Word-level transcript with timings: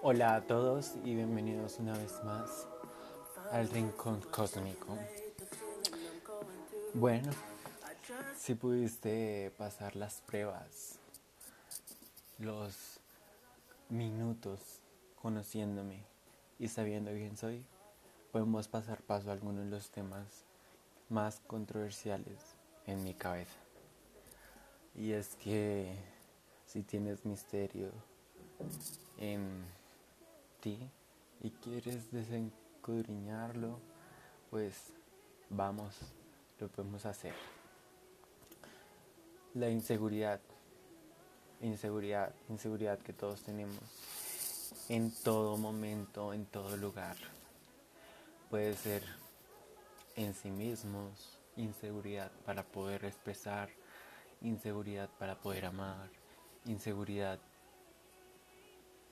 Hola 0.00 0.36
a 0.36 0.40
todos 0.42 0.94
y 1.04 1.16
bienvenidos 1.16 1.80
una 1.80 1.92
vez 1.98 2.22
más 2.22 2.68
al 3.50 3.68
Rincón 3.68 4.20
Cósmico. 4.30 4.96
Bueno, 6.94 7.32
si 8.36 8.54
pudiste 8.54 9.52
pasar 9.58 9.96
las 9.96 10.20
pruebas, 10.20 11.00
los 12.38 13.00
minutos 13.88 14.60
conociéndome 15.20 16.04
y 16.60 16.68
sabiendo 16.68 17.10
quién 17.10 17.36
soy, 17.36 17.64
podemos 18.30 18.68
pasar 18.68 19.02
paso 19.02 19.30
a 19.30 19.32
algunos 19.32 19.64
de 19.64 19.70
los 19.70 19.90
temas 19.90 20.44
más 21.08 21.40
controversiales 21.40 22.54
en 22.86 23.02
mi 23.02 23.14
cabeza. 23.14 23.58
Y 24.94 25.10
es 25.10 25.34
que 25.34 25.92
si 26.66 26.84
tienes 26.84 27.24
misterio 27.26 27.90
en 29.18 29.77
ti 30.60 30.78
y 31.42 31.50
quieres 31.50 32.10
desencudriñarlo, 32.10 33.78
pues 34.50 34.92
vamos, 35.50 35.96
lo 36.58 36.68
podemos 36.68 37.04
hacer. 37.06 37.34
La 39.54 39.68
inseguridad, 39.70 40.40
inseguridad, 41.60 42.34
inseguridad 42.48 42.98
que 42.98 43.12
todos 43.12 43.42
tenemos 43.42 43.80
en 44.88 45.10
todo 45.22 45.56
momento, 45.56 46.32
en 46.32 46.46
todo 46.46 46.76
lugar. 46.76 47.16
Puede 48.50 48.74
ser 48.74 49.02
en 50.16 50.34
sí 50.34 50.50
mismos, 50.50 51.38
inseguridad 51.56 52.30
para 52.44 52.62
poder 52.62 53.04
expresar, 53.04 53.68
inseguridad 54.40 55.08
para 55.18 55.38
poder 55.38 55.66
amar, 55.66 56.10
inseguridad 56.64 57.38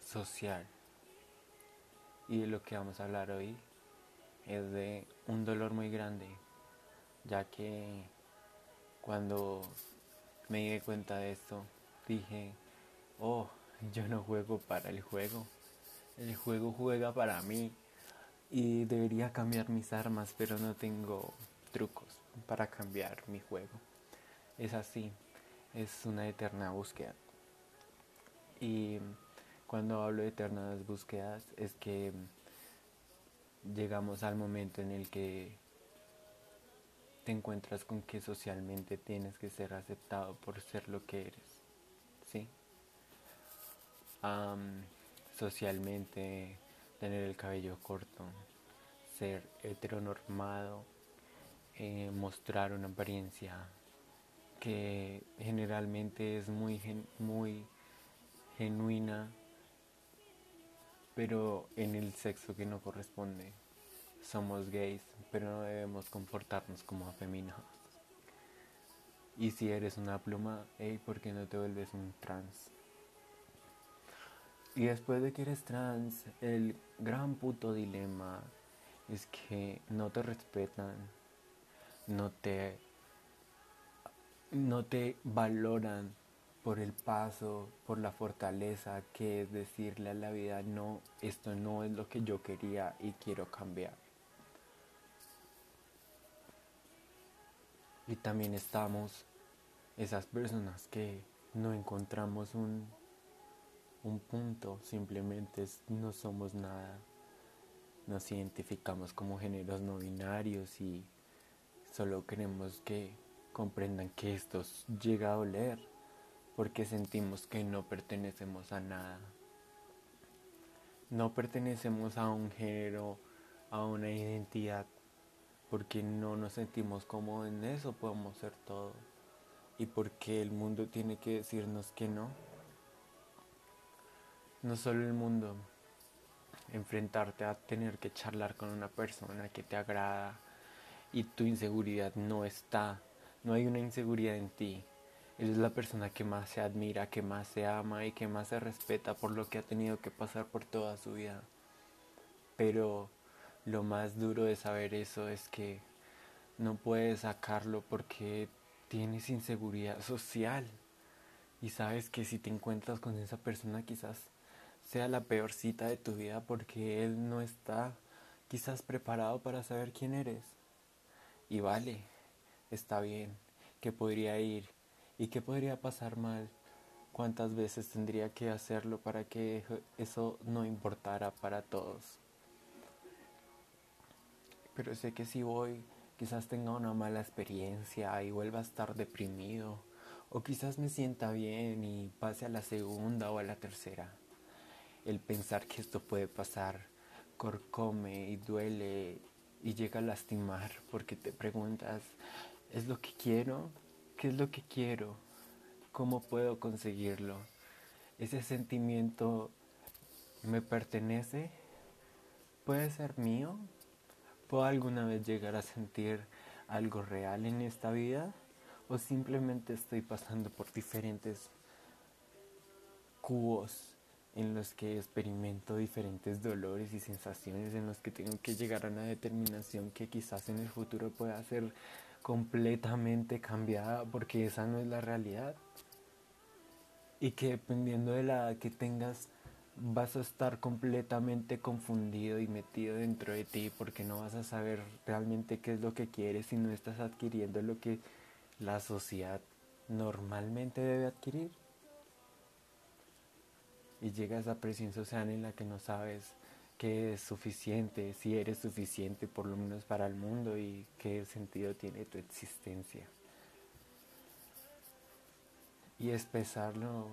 social. 0.04 0.66
Y 2.28 2.40
de 2.40 2.46
lo 2.48 2.62
que 2.62 2.76
vamos 2.76 2.98
a 2.98 3.04
hablar 3.04 3.30
hoy 3.30 3.56
es 4.46 4.70
de 4.72 5.06
un 5.26 5.44
dolor 5.44 5.72
muy 5.72 5.90
grande, 5.90 6.28
ya 7.24 7.44
que 7.44 8.04
cuando 9.00 9.62
me 10.48 10.72
di 10.72 10.80
cuenta 10.80 11.18
de 11.18 11.32
esto, 11.32 11.62
dije, 12.06 12.52
oh, 13.20 13.48
yo 13.92 14.08
no 14.08 14.22
juego 14.22 14.58
para 14.58 14.90
el 14.90 15.00
juego, 15.00 15.46
el 16.16 16.34
juego 16.34 16.72
juega 16.72 17.12
para 17.12 17.40
mí 17.42 17.72
y 18.50 18.84
debería 18.84 19.32
cambiar 19.32 19.68
mis 19.68 19.92
armas, 19.92 20.34
pero 20.36 20.58
no 20.58 20.74
tengo 20.74 21.32
trucos 21.72 22.06
para 22.46 22.66
cambiar 22.68 23.22
mi 23.28 23.40
juego. 23.40 23.78
Es 24.58 24.74
así, 24.74 25.12
es 25.74 26.06
una 26.06 26.28
eterna 26.28 26.70
búsqueda. 26.70 27.14
Y 28.60 28.98
cuando 29.66 30.02
hablo 30.02 30.22
de 30.22 30.28
eternas 30.28 30.86
búsquedas 30.86 31.42
es 31.56 31.72
que 31.74 32.12
llegamos 33.74 34.22
al 34.22 34.36
momento 34.36 34.80
en 34.80 34.92
el 34.92 35.08
que 35.08 35.58
te 37.24 37.32
encuentras 37.32 37.84
con 37.84 38.02
que 38.02 38.20
socialmente 38.20 38.96
tienes 38.96 39.36
que 39.38 39.50
ser 39.50 39.74
aceptado 39.74 40.34
por 40.36 40.60
ser 40.60 40.88
lo 40.88 41.04
que 41.04 41.22
eres, 41.22 41.62
¿sí? 42.30 42.48
socialmente 45.36 46.58
tener 46.98 47.24
el 47.24 47.36
cabello 47.36 47.78
corto, 47.82 48.24
ser 49.18 49.42
heteronormado, 49.62 50.84
eh, 51.76 52.10
mostrar 52.12 52.72
una 52.72 52.88
apariencia 52.88 53.56
que 54.58 55.22
generalmente 55.38 56.38
es 56.38 56.48
muy, 56.48 56.80
muy 57.18 57.64
genuina 58.56 59.30
pero 61.16 61.70
en 61.76 61.94
el 61.94 62.12
sexo 62.12 62.54
que 62.54 62.66
no 62.66 62.80
corresponde. 62.80 63.50
Somos 64.22 64.68
gays, 64.70 65.00
pero 65.32 65.46
no 65.46 65.62
debemos 65.62 66.10
comportarnos 66.10 66.82
como 66.84 67.08
afeminados. 67.08 67.64
Y 69.38 69.50
si 69.50 69.70
eres 69.70 69.96
una 69.96 70.18
pluma, 70.18 70.66
hey, 70.78 71.00
¿por 71.04 71.20
qué 71.20 71.32
no 71.32 71.46
te 71.48 71.58
vuelves 71.58 71.94
un 71.94 72.12
trans? 72.20 72.70
Y 74.74 74.84
después 74.84 75.22
de 75.22 75.32
que 75.32 75.42
eres 75.42 75.64
trans, 75.64 76.26
el 76.42 76.76
gran 76.98 77.34
puto 77.34 77.72
dilema 77.72 78.42
es 79.08 79.26
que 79.26 79.80
no 79.88 80.10
te 80.10 80.22
respetan, 80.22 80.96
no 82.08 82.30
te, 82.30 82.76
no 84.50 84.84
te 84.84 85.16
valoran 85.24 86.14
por 86.66 86.80
el 86.80 86.92
paso, 86.92 87.68
por 87.86 87.96
la 87.98 88.10
fortaleza 88.10 89.00
que 89.12 89.42
es 89.42 89.52
decirle 89.52 90.10
a 90.10 90.14
la 90.14 90.32
vida, 90.32 90.64
no, 90.64 91.00
esto 91.20 91.54
no 91.54 91.84
es 91.84 91.92
lo 91.92 92.08
que 92.08 92.24
yo 92.24 92.42
quería 92.42 92.96
y 92.98 93.12
quiero 93.12 93.48
cambiar. 93.48 93.94
Y 98.08 98.16
también 98.16 98.52
estamos 98.52 99.26
esas 99.96 100.26
personas 100.26 100.88
que 100.88 101.22
no 101.54 101.72
encontramos 101.72 102.52
un, 102.56 102.84
un 104.02 104.18
punto, 104.18 104.80
simplemente 104.82 105.66
no 105.86 106.12
somos 106.12 106.52
nada. 106.52 106.98
Nos 108.08 108.32
identificamos 108.32 109.12
como 109.12 109.38
géneros 109.38 109.82
no 109.82 109.98
binarios 109.98 110.80
y 110.80 111.04
solo 111.92 112.26
queremos 112.26 112.82
que 112.84 113.14
comprendan 113.52 114.10
que 114.10 114.34
esto 114.34 114.64
llega 115.00 115.34
a 115.34 115.38
oler 115.38 115.95
porque 116.56 116.86
sentimos 116.86 117.46
que 117.46 117.62
no 117.62 117.86
pertenecemos 117.86 118.72
a 118.72 118.80
nada. 118.80 119.20
No 121.10 121.34
pertenecemos 121.34 122.16
a 122.16 122.30
un 122.30 122.50
género, 122.50 123.18
a 123.70 123.84
una 123.84 124.10
identidad, 124.10 124.86
porque 125.70 126.02
no 126.02 126.34
nos 126.36 126.54
sentimos 126.54 127.04
como 127.04 127.44
en 127.44 127.62
eso 127.62 127.92
podemos 127.92 128.38
ser 128.38 128.52
todo. 128.66 128.92
Y 129.78 129.84
porque 129.84 130.40
el 130.40 130.50
mundo 130.50 130.86
tiene 130.86 131.18
que 131.18 131.36
decirnos 131.36 131.92
que 131.92 132.08
no. 132.08 132.30
No 134.62 134.74
solo 134.76 135.06
el 135.06 135.12
mundo, 135.12 135.54
enfrentarte 136.72 137.44
a 137.44 137.54
tener 137.54 137.98
que 137.98 138.12
charlar 138.12 138.56
con 138.56 138.70
una 138.70 138.88
persona 138.88 139.50
que 139.50 139.62
te 139.62 139.76
agrada 139.76 140.40
y 141.12 141.24
tu 141.24 141.44
inseguridad 141.44 142.14
no 142.14 142.46
está, 142.46 143.02
no 143.44 143.52
hay 143.52 143.66
una 143.66 143.78
inseguridad 143.78 144.36
en 144.36 144.48
ti, 144.48 144.84
es 145.38 145.58
la 145.58 145.70
persona 145.70 146.10
que 146.10 146.24
más 146.24 146.48
se 146.48 146.60
admira, 146.60 147.10
que 147.10 147.20
más 147.20 147.48
se 147.48 147.66
ama 147.66 148.06
y 148.06 148.12
que 148.12 148.26
más 148.26 148.48
se 148.48 148.58
respeta 148.58 149.14
por 149.14 149.32
lo 149.32 149.48
que 149.48 149.58
ha 149.58 149.62
tenido 149.62 150.00
que 150.00 150.10
pasar 150.10 150.46
por 150.46 150.64
toda 150.64 150.96
su 150.96 151.12
vida. 151.12 151.42
Pero 152.56 153.10
lo 153.66 153.82
más 153.82 154.18
duro 154.18 154.44
de 154.44 154.56
saber 154.56 154.94
eso 154.94 155.28
es 155.28 155.48
que 155.48 155.80
no 156.56 156.76
puedes 156.76 157.20
sacarlo 157.20 157.82
porque 157.82 158.48
tienes 158.88 159.28
inseguridad 159.28 160.00
social. 160.00 160.66
Y 161.60 161.70
sabes 161.70 162.08
que 162.08 162.24
si 162.24 162.38
te 162.38 162.48
encuentras 162.48 163.00
con 163.00 163.18
esa 163.18 163.36
persona 163.36 163.82
quizás 163.82 164.18
sea 164.82 165.08
la 165.08 165.24
peor 165.24 165.52
cita 165.52 165.86
de 165.86 165.96
tu 165.96 166.14
vida 166.14 166.40
porque 166.42 167.04
él 167.04 167.28
no 167.28 167.42
está 167.42 167.94
quizás 168.48 168.82
preparado 168.82 169.40
para 169.40 169.62
saber 169.62 169.92
quién 169.92 170.14
eres. 170.14 170.44
Y 171.50 171.60
vale, 171.60 172.04
está 172.70 173.00
bien, 173.00 173.36
que 173.80 173.92
podría 173.92 174.38
ir 174.40 174.75
¿Y 175.18 175.28
qué 175.28 175.40
podría 175.40 175.80
pasar 175.80 176.18
mal? 176.18 176.50
¿Cuántas 177.12 177.54
veces 177.54 177.88
tendría 177.88 178.34
que 178.34 178.50
hacerlo 178.50 178.98
para 178.98 179.24
que 179.24 179.64
eso 179.96 180.38
no 180.44 180.66
importara 180.66 181.30
para 181.30 181.62
todos? 181.62 182.18
Pero 184.74 184.94
sé 184.94 185.14
que 185.14 185.24
si 185.24 185.42
voy, 185.42 185.82
quizás 186.18 186.48
tenga 186.48 186.72
una 186.72 186.92
mala 186.92 187.22
experiencia 187.22 188.22
y 188.22 188.30
vuelva 188.30 188.58
a 188.58 188.62
estar 188.62 188.94
deprimido. 188.94 189.82
O 190.28 190.42
quizás 190.42 190.78
me 190.78 190.90
sienta 190.90 191.32
bien 191.32 191.82
y 191.82 192.10
pase 192.20 192.44
a 192.44 192.50
la 192.50 192.60
segunda 192.60 193.30
o 193.30 193.38
a 193.38 193.42
la 193.42 193.56
tercera. 193.56 194.14
El 195.06 195.18
pensar 195.18 195.66
que 195.66 195.80
esto 195.80 196.00
puede 196.02 196.28
pasar 196.28 196.88
corcome 197.38 198.28
y 198.28 198.36
duele 198.36 199.18
y 199.62 199.72
llega 199.72 200.00
a 200.00 200.02
lastimar 200.02 200.70
porque 200.90 201.16
te 201.16 201.32
preguntas, 201.32 202.02
¿es 202.70 202.86
lo 202.86 203.00
que 203.00 203.14
quiero? 203.14 203.70
¿Qué 204.16 204.28
es 204.28 204.34
lo 204.34 204.50
que 204.50 204.62
quiero? 204.62 205.14
¿Cómo 205.92 206.22
puedo 206.22 206.58
conseguirlo? 206.58 207.36
¿Ese 208.18 208.42
sentimiento 208.42 209.50
me 210.42 210.62
pertenece? 210.62 211.50
¿Puede 212.64 212.90
ser 212.90 213.18
mío? 213.18 213.58
¿Puedo 214.48 214.64
alguna 214.64 215.04
vez 215.04 215.26
llegar 215.26 215.54
a 215.54 215.60
sentir 215.60 216.24
algo 216.66 217.02
real 217.02 217.44
en 217.44 217.60
esta 217.60 217.90
vida? 217.90 218.32
¿O 218.88 218.96
simplemente 218.96 219.74
estoy 219.74 220.00
pasando 220.00 220.48
por 220.48 220.72
diferentes 220.72 221.50
cubos 223.20 223.96
en 224.34 224.54
los 224.54 224.72
que 224.72 224.96
experimento 224.96 225.76
diferentes 225.76 226.42
dolores 226.42 226.94
y 226.94 227.00
sensaciones, 227.00 227.74
en 227.74 227.86
los 227.86 227.98
que 227.98 228.10
tengo 228.10 228.38
que 228.40 228.54
llegar 228.54 228.86
a 228.86 228.88
una 228.88 229.02
determinación 229.02 229.90
que 229.90 230.08
quizás 230.08 230.48
en 230.48 230.58
el 230.58 230.68
futuro 230.70 231.10
pueda 231.10 231.42
ser 231.44 231.70
completamente 232.26 233.40
cambiada 233.40 234.04
porque 234.04 234.46
esa 234.46 234.66
no 234.66 234.80
es 234.80 234.86
la 234.88 235.00
realidad. 235.00 235.54
Y 237.20 237.30
que 237.30 237.50
dependiendo 237.50 238.10
de 238.10 238.24
la 238.24 238.48
edad 238.50 238.56
que 238.56 238.68
tengas, 238.68 239.28
vas 239.76 240.16
a 240.16 240.22
estar 240.22 240.58
completamente 240.58 241.60
confundido 241.60 242.40
y 242.40 242.48
metido 242.48 242.96
dentro 242.96 243.32
de 243.32 243.44
ti 243.44 243.70
porque 243.78 244.02
no 244.02 244.18
vas 244.18 244.34
a 244.34 244.42
saber 244.42 244.82
realmente 245.06 245.60
qué 245.60 245.74
es 245.74 245.80
lo 245.80 245.94
que 245.94 246.08
quieres 246.08 246.52
y 246.52 246.56
no 246.56 246.72
estás 246.72 246.98
adquiriendo 246.98 247.62
lo 247.62 247.78
que 247.78 248.00
la 248.58 248.80
sociedad 248.80 249.40
normalmente 249.86 250.80
debe 250.80 251.06
adquirir. 251.06 251.52
Y 254.00 254.10
llega 254.10 254.40
esa 254.40 254.56
presión 254.56 254.92
social 254.92 255.30
en 255.30 255.42
la 255.42 255.52
que 255.52 255.64
no 255.64 255.78
sabes 255.78 256.34
qué 256.78 257.14
es 257.14 257.20
suficiente, 257.20 258.14
si 258.14 258.36
eres 258.36 258.58
suficiente 258.58 259.26
por 259.28 259.46
lo 259.46 259.56
menos 259.56 259.84
para 259.84 260.06
el 260.06 260.14
mundo 260.14 260.58
y 260.58 260.86
qué 260.98 261.24
sentido 261.24 261.74
tiene 261.74 262.04
tu 262.04 262.18
existencia. 262.18 263.08
Y 265.98 266.10
expresarlo 266.10 267.08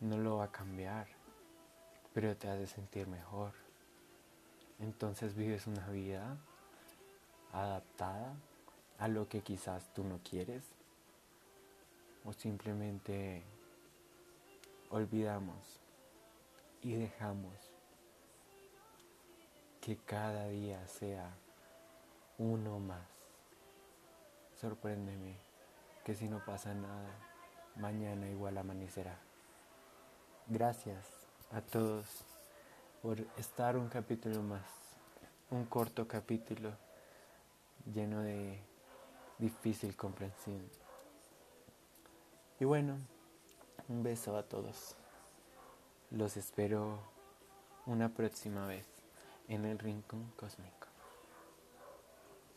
no 0.00 0.18
lo 0.18 0.38
va 0.38 0.44
a 0.44 0.52
cambiar 0.52 1.06
pero 2.16 2.34
te 2.34 2.48
hace 2.48 2.66
sentir 2.66 3.06
mejor. 3.08 3.52
Entonces 4.78 5.34
vives 5.34 5.66
una 5.66 5.86
vida 5.88 6.38
adaptada 7.52 8.34
a 8.96 9.06
lo 9.06 9.28
que 9.28 9.42
quizás 9.42 9.92
tú 9.92 10.02
no 10.02 10.20
quieres 10.24 10.64
o 12.24 12.32
simplemente 12.32 13.44
olvidamos 14.88 15.78
y 16.80 16.94
dejamos 16.94 17.52
que 19.86 19.96
cada 19.98 20.48
día 20.48 20.84
sea 20.88 21.30
uno 22.38 22.80
más. 22.80 23.06
Sorpréndeme 24.60 25.36
que 26.04 26.12
si 26.16 26.28
no 26.28 26.44
pasa 26.44 26.74
nada, 26.74 27.08
mañana 27.76 28.28
igual 28.28 28.58
amanecerá. 28.58 29.16
Gracias 30.48 31.06
a 31.52 31.60
todos 31.60 32.04
por 33.00 33.20
estar 33.38 33.76
un 33.76 33.88
capítulo 33.88 34.42
más, 34.42 34.66
un 35.52 35.64
corto 35.66 36.08
capítulo 36.08 36.72
lleno 37.94 38.22
de 38.22 38.58
difícil 39.38 39.94
comprensión. 39.94 40.68
Y 42.58 42.64
bueno, 42.64 42.98
un 43.86 44.02
beso 44.02 44.36
a 44.36 44.42
todos. 44.42 44.96
Los 46.10 46.36
espero 46.36 46.98
una 47.86 48.08
próxima 48.08 48.66
vez 48.66 48.95
en 49.48 49.64
el 49.64 49.78
Rincón 49.78 50.32
Cósmico. 50.36 50.95